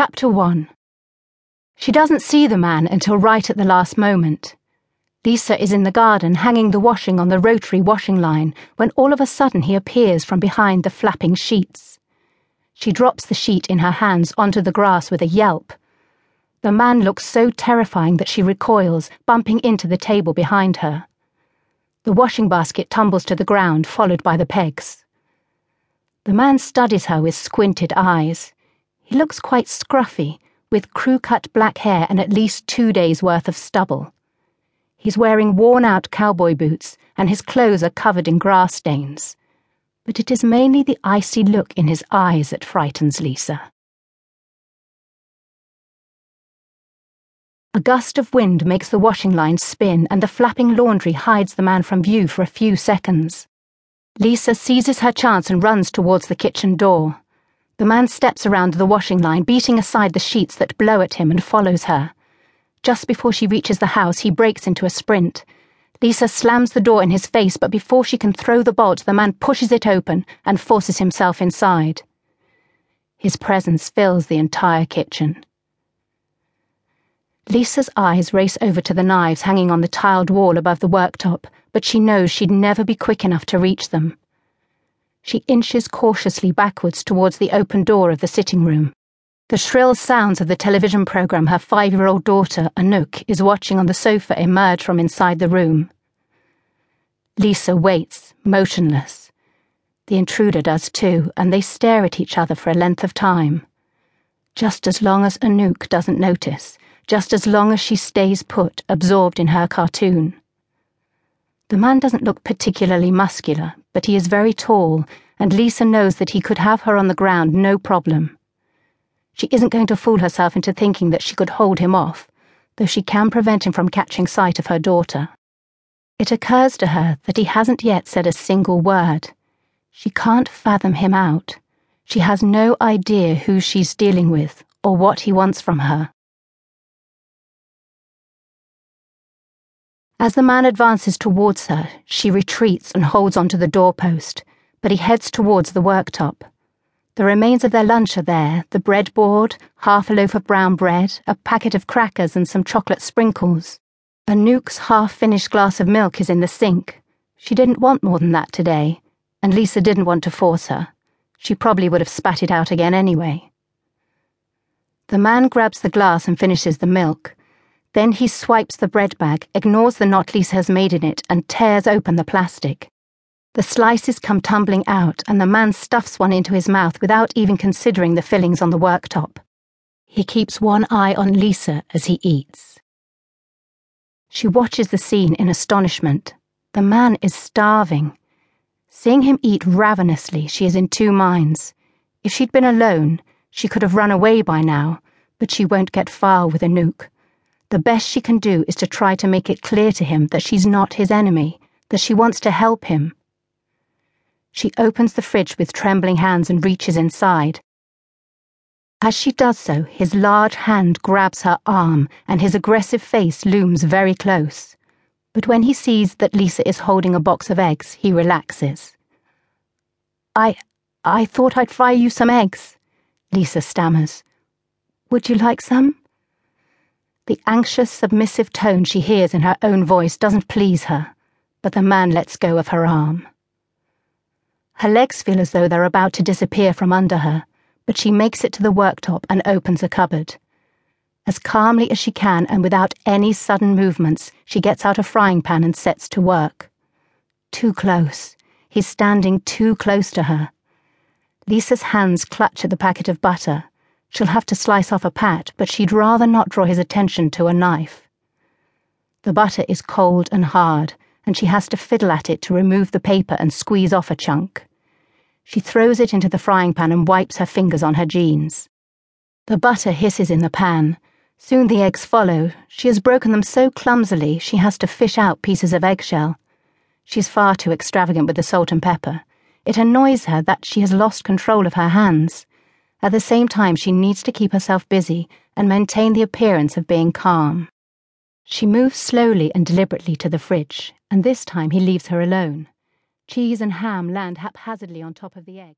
Chapter 0.00 0.28
1 0.28 0.68
She 1.74 1.90
doesn't 1.90 2.22
see 2.22 2.46
the 2.46 2.56
man 2.56 2.86
until 2.86 3.16
right 3.18 3.50
at 3.50 3.56
the 3.56 3.64
last 3.64 3.98
moment. 3.98 4.54
Lisa 5.24 5.60
is 5.60 5.72
in 5.72 5.82
the 5.82 5.90
garden 5.90 6.36
hanging 6.36 6.70
the 6.70 6.78
washing 6.78 7.18
on 7.18 7.26
the 7.26 7.40
rotary 7.40 7.80
washing 7.80 8.20
line 8.20 8.54
when 8.76 8.92
all 8.94 9.12
of 9.12 9.20
a 9.20 9.26
sudden 9.26 9.62
he 9.62 9.74
appears 9.74 10.24
from 10.24 10.38
behind 10.38 10.84
the 10.84 10.88
flapping 10.88 11.34
sheets. 11.34 11.98
She 12.74 12.92
drops 12.92 13.26
the 13.26 13.34
sheet 13.34 13.66
in 13.66 13.80
her 13.80 13.90
hands 13.90 14.32
onto 14.38 14.62
the 14.62 14.70
grass 14.70 15.10
with 15.10 15.20
a 15.20 15.26
yelp. 15.26 15.72
The 16.62 16.70
man 16.70 17.00
looks 17.00 17.26
so 17.26 17.50
terrifying 17.50 18.18
that 18.18 18.28
she 18.28 18.40
recoils, 18.40 19.10
bumping 19.26 19.58
into 19.64 19.88
the 19.88 19.96
table 19.96 20.32
behind 20.32 20.76
her. 20.76 21.08
The 22.04 22.12
washing 22.12 22.48
basket 22.48 22.88
tumbles 22.88 23.24
to 23.24 23.34
the 23.34 23.42
ground, 23.42 23.84
followed 23.84 24.22
by 24.22 24.36
the 24.36 24.46
pegs. 24.46 25.04
The 26.22 26.34
man 26.34 26.58
studies 26.58 27.06
her 27.06 27.20
with 27.20 27.34
squinted 27.34 27.92
eyes. 27.96 28.52
He 29.08 29.16
looks 29.16 29.40
quite 29.40 29.64
scruffy, 29.68 30.38
with 30.70 30.92
crew 30.92 31.18
cut 31.18 31.50
black 31.54 31.78
hair 31.78 32.06
and 32.10 32.20
at 32.20 32.30
least 32.30 32.66
two 32.66 32.92
days' 32.92 33.22
worth 33.22 33.48
of 33.48 33.56
stubble. 33.56 34.12
He's 34.98 35.16
wearing 35.16 35.56
worn 35.56 35.82
out 35.82 36.10
cowboy 36.10 36.54
boots, 36.54 36.98
and 37.16 37.30
his 37.30 37.40
clothes 37.40 37.82
are 37.82 37.88
covered 37.88 38.28
in 38.28 38.36
grass 38.36 38.74
stains. 38.74 39.34
But 40.04 40.20
it 40.20 40.30
is 40.30 40.44
mainly 40.44 40.82
the 40.82 40.98
icy 41.02 41.42
look 41.42 41.72
in 41.72 41.88
his 41.88 42.04
eyes 42.10 42.50
that 42.50 42.66
frightens 42.66 43.18
Lisa. 43.18 43.72
A 47.72 47.80
gust 47.80 48.18
of 48.18 48.34
wind 48.34 48.66
makes 48.66 48.90
the 48.90 48.98
washing 48.98 49.34
line 49.34 49.56
spin, 49.56 50.06
and 50.10 50.22
the 50.22 50.28
flapping 50.28 50.76
laundry 50.76 51.12
hides 51.12 51.54
the 51.54 51.62
man 51.62 51.82
from 51.82 52.02
view 52.02 52.28
for 52.28 52.42
a 52.42 52.46
few 52.46 52.76
seconds. 52.76 53.48
Lisa 54.18 54.54
seizes 54.54 54.98
her 54.98 55.12
chance 55.12 55.48
and 55.48 55.62
runs 55.62 55.90
towards 55.90 56.26
the 56.26 56.36
kitchen 56.36 56.76
door. 56.76 57.22
The 57.78 57.86
man 57.86 58.08
steps 58.08 58.44
around 58.44 58.74
the 58.74 58.86
washing 58.86 59.18
line, 59.18 59.44
beating 59.44 59.78
aside 59.78 60.12
the 60.12 60.18
sheets 60.18 60.56
that 60.56 60.76
blow 60.78 61.00
at 61.00 61.14
him, 61.14 61.30
and 61.30 61.42
follows 61.42 61.84
her. 61.84 62.10
Just 62.82 63.06
before 63.06 63.32
she 63.32 63.46
reaches 63.46 63.78
the 63.78 63.86
house, 63.86 64.18
he 64.18 64.32
breaks 64.32 64.66
into 64.66 64.84
a 64.84 64.90
sprint. 64.90 65.44
Lisa 66.02 66.26
slams 66.26 66.72
the 66.72 66.80
door 66.80 67.04
in 67.04 67.10
his 67.10 67.26
face, 67.26 67.56
but 67.56 67.70
before 67.70 68.02
she 68.02 68.18
can 68.18 68.32
throw 68.32 68.64
the 68.64 68.72
bolt, 68.72 69.04
the 69.06 69.14
man 69.14 69.32
pushes 69.32 69.70
it 69.70 69.86
open 69.86 70.26
and 70.44 70.60
forces 70.60 70.98
himself 70.98 71.40
inside. 71.40 72.02
His 73.16 73.36
presence 73.36 73.90
fills 73.90 74.26
the 74.26 74.38
entire 74.38 74.84
kitchen. 74.84 75.44
Lisa's 77.48 77.90
eyes 77.96 78.34
race 78.34 78.58
over 78.60 78.80
to 78.80 78.92
the 78.92 79.04
knives 79.04 79.42
hanging 79.42 79.70
on 79.70 79.82
the 79.82 79.88
tiled 79.88 80.30
wall 80.30 80.58
above 80.58 80.80
the 80.80 80.88
worktop, 80.88 81.44
but 81.72 81.84
she 81.84 82.00
knows 82.00 82.30
she'd 82.32 82.50
never 82.50 82.82
be 82.82 82.96
quick 82.96 83.24
enough 83.24 83.46
to 83.46 83.58
reach 83.58 83.90
them. 83.90 84.18
She 85.28 85.44
inches 85.46 85.88
cautiously 85.88 86.52
backwards 86.52 87.04
towards 87.04 87.36
the 87.36 87.50
open 87.50 87.84
door 87.84 88.10
of 88.10 88.20
the 88.20 88.26
sitting 88.26 88.64
room. 88.64 88.94
The 89.50 89.58
shrill 89.58 89.94
sounds 89.94 90.40
of 90.40 90.48
the 90.48 90.56
television 90.56 91.04
program 91.04 91.48
her 91.48 91.58
five 91.58 91.92
year 91.92 92.06
old 92.06 92.24
daughter, 92.24 92.70
Anouk, 92.78 93.24
is 93.28 93.42
watching 93.42 93.78
on 93.78 93.84
the 93.84 93.92
sofa 93.92 94.40
emerge 94.40 94.82
from 94.82 94.98
inside 94.98 95.38
the 95.38 95.50
room. 95.50 95.90
Lisa 97.38 97.76
waits, 97.76 98.32
motionless. 98.42 99.30
The 100.06 100.16
intruder 100.16 100.62
does 100.62 100.90
too, 100.90 101.30
and 101.36 101.52
they 101.52 101.60
stare 101.60 102.06
at 102.06 102.18
each 102.18 102.38
other 102.38 102.54
for 102.54 102.70
a 102.70 102.74
length 102.74 103.04
of 103.04 103.12
time. 103.12 103.66
Just 104.54 104.86
as 104.86 105.02
long 105.02 105.26
as 105.26 105.36
Anouk 105.42 105.90
doesn't 105.90 106.18
notice, 106.18 106.78
just 107.06 107.34
as 107.34 107.46
long 107.46 107.70
as 107.70 107.80
she 107.80 107.96
stays 107.96 108.42
put, 108.42 108.82
absorbed 108.88 109.38
in 109.38 109.48
her 109.48 109.68
cartoon. 109.68 110.37
The 111.68 111.76
man 111.76 111.98
doesn't 111.98 112.24
look 112.24 112.42
particularly 112.44 113.10
muscular, 113.10 113.74
but 113.92 114.06
he 114.06 114.16
is 114.16 114.26
very 114.26 114.54
tall, 114.54 115.04
and 115.38 115.52
Lisa 115.52 115.84
knows 115.84 116.16
that 116.16 116.30
he 116.30 116.40
could 116.40 116.58
have 116.58 116.82
her 116.82 116.96
on 116.96 117.08
the 117.08 117.14
ground 117.14 117.52
no 117.52 117.78
problem. 117.78 118.38
She 119.34 119.48
isn't 119.50 119.68
going 119.68 119.86
to 119.88 119.96
fool 119.96 120.18
herself 120.18 120.56
into 120.56 120.72
thinking 120.72 121.10
that 121.10 121.22
she 121.22 121.36
could 121.36 121.50
hold 121.50 121.78
him 121.78 121.94
off, 121.94 122.26
though 122.76 122.86
she 122.86 123.02
can 123.02 123.30
prevent 123.30 123.66
him 123.66 123.72
from 123.72 123.90
catching 123.90 124.26
sight 124.26 124.58
of 124.58 124.68
her 124.68 124.78
daughter. 124.78 125.28
It 126.18 126.32
occurs 126.32 126.78
to 126.78 126.88
her 126.88 127.18
that 127.24 127.36
he 127.36 127.44
hasn't 127.44 127.84
yet 127.84 128.08
said 128.08 128.26
a 128.26 128.32
single 128.32 128.80
word. 128.80 129.30
She 129.90 130.10
can't 130.10 130.48
fathom 130.48 130.94
him 130.94 131.12
out. 131.12 131.58
She 132.04 132.20
has 132.20 132.42
no 132.42 132.76
idea 132.80 133.34
who 133.34 133.60
she's 133.60 133.94
dealing 133.94 134.30
with 134.30 134.64
or 134.82 134.96
what 134.96 135.20
he 135.20 135.32
wants 135.32 135.60
from 135.60 135.80
her. 135.80 136.10
As 140.20 140.34
the 140.34 140.42
man 140.42 140.64
advances 140.64 141.16
towards 141.16 141.68
her, 141.68 141.88
she 142.04 142.30
retreats 142.30 142.90
and 142.90 143.04
holds 143.04 143.36
onto 143.36 143.56
the 143.56 143.68
doorpost, 143.68 144.44
but 144.80 144.90
he 144.90 144.96
heads 144.96 145.30
towards 145.30 145.72
the 145.72 145.82
worktop. 145.82 146.42
The 147.14 147.24
remains 147.24 147.62
of 147.62 147.70
their 147.70 147.84
lunch 147.84 148.18
are 148.18 148.22
there 148.22 148.64
the 148.70 148.80
breadboard, 148.80 149.56
half 149.76 150.10
a 150.10 150.12
loaf 150.12 150.34
of 150.34 150.44
brown 150.44 150.74
bread, 150.74 151.20
a 151.26 151.36
packet 151.36 151.74
of 151.74 151.86
crackers, 151.86 152.34
and 152.34 152.48
some 152.48 152.64
chocolate 152.64 153.00
sprinkles. 153.00 153.78
Anouk's 154.26 154.78
half 154.78 155.12
finished 155.12 155.50
glass 155.50 155.78
of 155.78 155.86
milk 155.86 156.20
is 156.20 156.28
in 156.28 156.40
the 156.40 156.48
sink. 156.48 157.00
She 157.36 157.54
didn't 157.54 157.80
want 157.80 158.02
more 158.02 158.18
than 158.18 158.32
that 158.32 158.50
today, 158.50 159.00
and 159.40 159.54
Lisa 159.54 159.80
didn't 159.80 160.04
want 160.04 160.24
to 160.24 160.30
force 160.32 160.66
her. 160.66 160.88
She 161.38 161.54
probably 161.54 161.88
would 161.88 162.00
have 162.00 162.08
spat 162.08 162.42
it 162.42 162.50
out 162.50 162.72
again 162.72 162.92
anyway. 162.92 163.52
The 165.08 165.18
man 165.18 165.46
grabs 165.46 165.80
the 165.80 165.88
glass 165.88 166.26
and 166.26 166.38
finishes 166.38 166.78
the 166.78 166.86
milk. 166.86 167.36
Then 167.98 168.12
he 168.12 168.28
swipes 168.28 168.76
the 168.76 168.86
bread 168.86 169.18
bag, 169.18 169.48
ignores 169.56 169.96
the 169.96 170.06
knot 170.06 170.32
Lisa 170.32 170.54
has 170.54 170.70
made 170.70 170.92
in 170.92 171.02
it, 171.02 171.20
and 171.28 171.48
tears 171.48 171.88
open 171.88 172.14
the 172.14 172.22
plastic. 172.22 172.92
The 173.54 173.62
slices 173.64 174.20
come 174.20 174.40
tumbling 174.40 174.84
out, 174.86 175.24
and 175.26 175.40
the 175.40 175.46
man 175.46 175.72
stuffs 175.72 176.16
one 176.16 176.32
into 176.32 176.54
his 176.54 176.68
mouth 176.68 177.00
without 177.00 177.32
even 177.34 177.56
considering 177.56 178.14
the 178.14 178.22
fillings 178.22 178.62
on 178.62 178.70
the 178.70 178.78
worktop. 178.78 179.38
He 180.06 180.22
keeps 180.22 180.60
one 180.60 180.86
eye 180.90 181.12
on 181.14 181.32
Lisa 181.32 181.82
as 181.92 182.04
he 182.04 182.20
eats. 182.22 182.78
She 184.28 184.46
watches 184.46 184.90
the 184.90 184.96
scene 184.96 185.34
in 185.34 185.48
astonishment. 185.48 186.34
The 186.74 186.82
man 186.82 187.18
is 187.20 187.34
starving. 187.34 188.16
Seeing 188.88 189.22
him 189.22 189.40
eat 189.42 189.66
ravenously, 189.66 190.46
she 190.46 190.66
is 190.66 190.76
in 190.76 190.86
two 190.86 191.10
minds. 191.10 191.74
If 192.22 192.30
she'd 192.30 192.52
been 192.52 192.62
alone, 192.62 193.20
she 193.50 193.66
could 193.66 193.82
have 193.82 193.96
run 193.96 194.12
away 194.12 194.42
by 194.42 194.60
now, 194.60 195.00
but 195.40 195.50
she 195.50 195.64
won't 195.64 195.90
get 195.90 196.08
far 196.08 196.46
with 196.46 196.62
Anouk. 196.62 197.08
The 197.70 197.78
best 197.78 198.08
she 198.08 198.22
can 198.22 198.38
do 198.38 198.64
is 198.66 198.74
to 198.76 198.86
try 198.86 199.14
to 199.16 199.28
make 199.28 199.50
it 199.50 199.60
clear 199.60 199.92
to 199.92 200.04
him 200.04 200.28
that 200.28 200.42
she's 200.42 200.64
not 200.64 200.94
his 200.94 201.10
enemy, 201.10 201.60
that 201.90 202.00
she 202.00 202.14
wants 202.14 202.40
to 202.40 202.50
help 202.50 202.86
him. 202.86 203.14
She 204.52 204.72
opens 204.78 205.12
the 205.12 205.22
fridge 205.22 205.58
with 205.58 205.74
trembling 205.74 206.16
hands 206.16 206.48
and 206.48 206.64
reaches 206.64 206.96
inside. 206.96 207.60
As 209.02 209.14
she 209.14 209.32
does 209.32 209.58
so, 209.58 209.82
his 209.82 210.14
large 210.14 210.54
hand 210.54 211.00
grabs 211.02 211.42
her 211.42 211.58
arm 211.66 212.08
and 212.26 212.40
his 212.40 212.54
aggressive 212.54 213.02
face 213.02 213.44
looms 213.44 213.84
very 213.84 214.14
close. 214.14 214.74
But 215.34 215.46
when 215.46 215.62
he 215.62 215.74
sees 215.74 216.14
that 216.16 216.34
Lisa 216.34 216.66
is 216.66 216.80
holding 216.80 217.14
a 217.14 217.20
box 217.20 217.50
of 217.50 217.58
eggs, 217.58 217.92
he 217.92 218.12
relaxes. 218.12 218.96
I. 220.34 220.56
I 221.04 221.26
thought 221.26 221.56
I'd 221.56 221.70
fry 221.70 221.92
you 221.92 222.10
some 222.10 222.28
eggs, 222.28 222.76
Lisa 223.30 223.60
stammers. 223.60 224.24
Would 225.10 225.28
you 225.28 225.36
like 225.36 225.60
some? 225.60 225.94
The 227.28 227.38
anxious, 227.46 227.90
submissive 227.90 228.50
tone 228.54 228.84
she 228.84 229.00
hears 229.00 229.34
in 229.34 229.42
her 229.42 229.54
own 229.60 229.84
voice 229.84 230.16
doesn't 230.16 230.48
please 230.48 230.84
her, 230.84 231.14
but 231.60 231.74
the 231.74 231.82
man 231.82 232.10
lets 232.10 232.38
go 232.38 232.56
of 232.56 232.68
her 232.68 232.86
arm. 232.86 233.28
Her 234.76 234.88
legs 234.88 235.22
feel 235.22 235.38
as 235.38 235.50
though 235.50 235.68
they're 235.68 235.84
about 235.84 236.14
to 236.14 236.22
disappear 236.22 236.72
from 236.72 236.90
under 236.90 237.18
her, 237.18 237.44
but 237.84 237.98
she 237.98 238.10
makes 238.10 238.44
it 238.44 238.52
to 238.54 238.62
the 238.62 238.72
worktop 238.72 239.26
and 239.28 239.42
opens 239.44 239.82
a 239.82 239.90
cupboard. 239.90 240.36
As 241.26 241.38
calmly 241.38 241.90
as 241.90 241.98
she 241.98 242.12
can 242.12 242.46
and 242.46 242.62
without 242.62 242.94
any 243.04 243.34
sudden 243.34 243.76
movements, 243.76 244.32
she 244.46 244.62
gets 244.62 244.86
out 244.86 244.96
a 244.96 245.02
frying 245.02 245.42
pan 245.42 245.64
and 245.64 245.76
sets 245.76 246.08
to 246.08 246.22
work. 246.22 246.70
Too 247.52 247.74
close. 247.74 248.38
He's 248.70 248.86
standing 248.86 249.40
too 249.40 249.76
close 249.76 250.10
to 250.12 250.22
her. 250.22 250.50
Lisa's 251.46 251.82
hands 251.82 252.24
clutch 252.24 252.64
at 252.64 252.70
the 252.70 252.78
packet 252.78 253.06
of 253.06 253.20
butter 253.20 253.64
She'll 254.10 254.26
have 254.28 254.46
to 254.46 254.54
slice 254.54 254.92
off 254.92 255.04
a 255.04 255.10
pat, 255.10 255.52
but 255.56 255.70
she'd 255.70 255.92
rather 255.92 256.26
not 256.26 256.48
draw 256.48 256.64
his 256.64 256.78
attention 256.78 257.30
to 257.32 257.46
a 257.46 257.52
knife. 257.52 258.08
The 259.22 259.32
butter 259.32 259.64
is 259.68 259.82
cold 259.82 260.28
and 260.32 260.44
hard, 260.44 260.94
and 261.26 261.36
she 261.36 261.46
has 261.46 261.68
to 261.68 261.76
fiddle 261.76 262.10
at 262.10 262.30
it 262.30 262.40
to 262.42 262.54
remove 262.54 262.90
the 262.90 263.00
paper 263.00 263.36
and 263.38 263.52
squeeze 263.52 263.92
off 263.92 264.10
a 264.10 264.16
chunk. 264.16 264.66
She 265.44 265.60
throws 265.60 266.00
it 266.00 266.14
into 266.14 266.28
the 266.28 266.38
frying 266.38 266.72
pan 266.72 266.92
and 266.92 267.06
wipes 267.06 267.36
her 267.36 267.46
fingers 267.46 267.82
on 267.82 267.94
her 267.94 268.06
jeans. 268.06 268.68
The 269.46 269.58
butter 269.58 269.92
hisses 269.92 270.30
in 270.30 270.40
the 270.40 270.50
pan. 270.50 270.98
Soon 271.38 271.68
the 271.68 271.82
eggs 271.82 272.04
follow. 272.04 272.50
She 272.68 272.88
has 272.88 273.00
broken 273.00 273.30
them 273.32 273.42
so 273.42 273.70
clumsily 273.70 274.38
she 274.38 274.56
has 274.56 274.76
to 274.78 274.86
fish 274.86 275.18
out 275.18 275.42
pieces 275.42 275.72
of 275.72 275.84
eggshell. 275.84 276.36
She's 277.04 277.28
far 277.28 277.54
too 277.54 277.72
extravagant 277.72 278.26
with 278.26 278.36
the 278.36 278.42
salt 278.42 278.72
and 278.72 278.82
pepper. 278.82 279.22
It 279.64 279.78
annoys 279.78 280.26
her 280.26 280.42
that 280.42 280.64
she 280.64 280.80
has 280.80 280.92
lost 280.92 281.24
control 281.24 281.66
of 281.66 281.74
her 281.74 281.88
hands. 281.88 282.46
At 283.00 283.12
the 283.12 283.20
same 283.20 283.46
time, 283.46 283.76
she 283.76 283.92
needs 283.92 284.22
to 284.24 284.32
keep 284.32 284.52
herself 284.52 284.88
busy 284.88 285.28
and 285.56 285.68
maintain 285.68 286.14
the 286.14 286.22
appearance 286.22 286.76
of 286.76 286.88
being 286.88 287.12
calm. 287.12 287.68
She 288.44 288.66
moves 288.66 288.96
slowly 288.96 289.54
and 289.54 289.64
deliberately 289.64 290.16
to 290.16 290.28
the 290.28 290.38
fridge, 290.38 290.94
and 291.10 291.22
this 291.22 291.44
time 291.44 291.70
he 291.70 291.78
leaves 291.78 292.08
her 292.08 292.20
alone. 292.20 292.68
Cheese 293.28 293.60
and 293.60 293.74
ham 293.74 294.08
land 294.12 294.38
haphazardly 294.38 295.00
on 295.02 295.14
top 295.14 295.36
of 295.36 295.44
the 295.44 295.60
egg. 295.60 295.76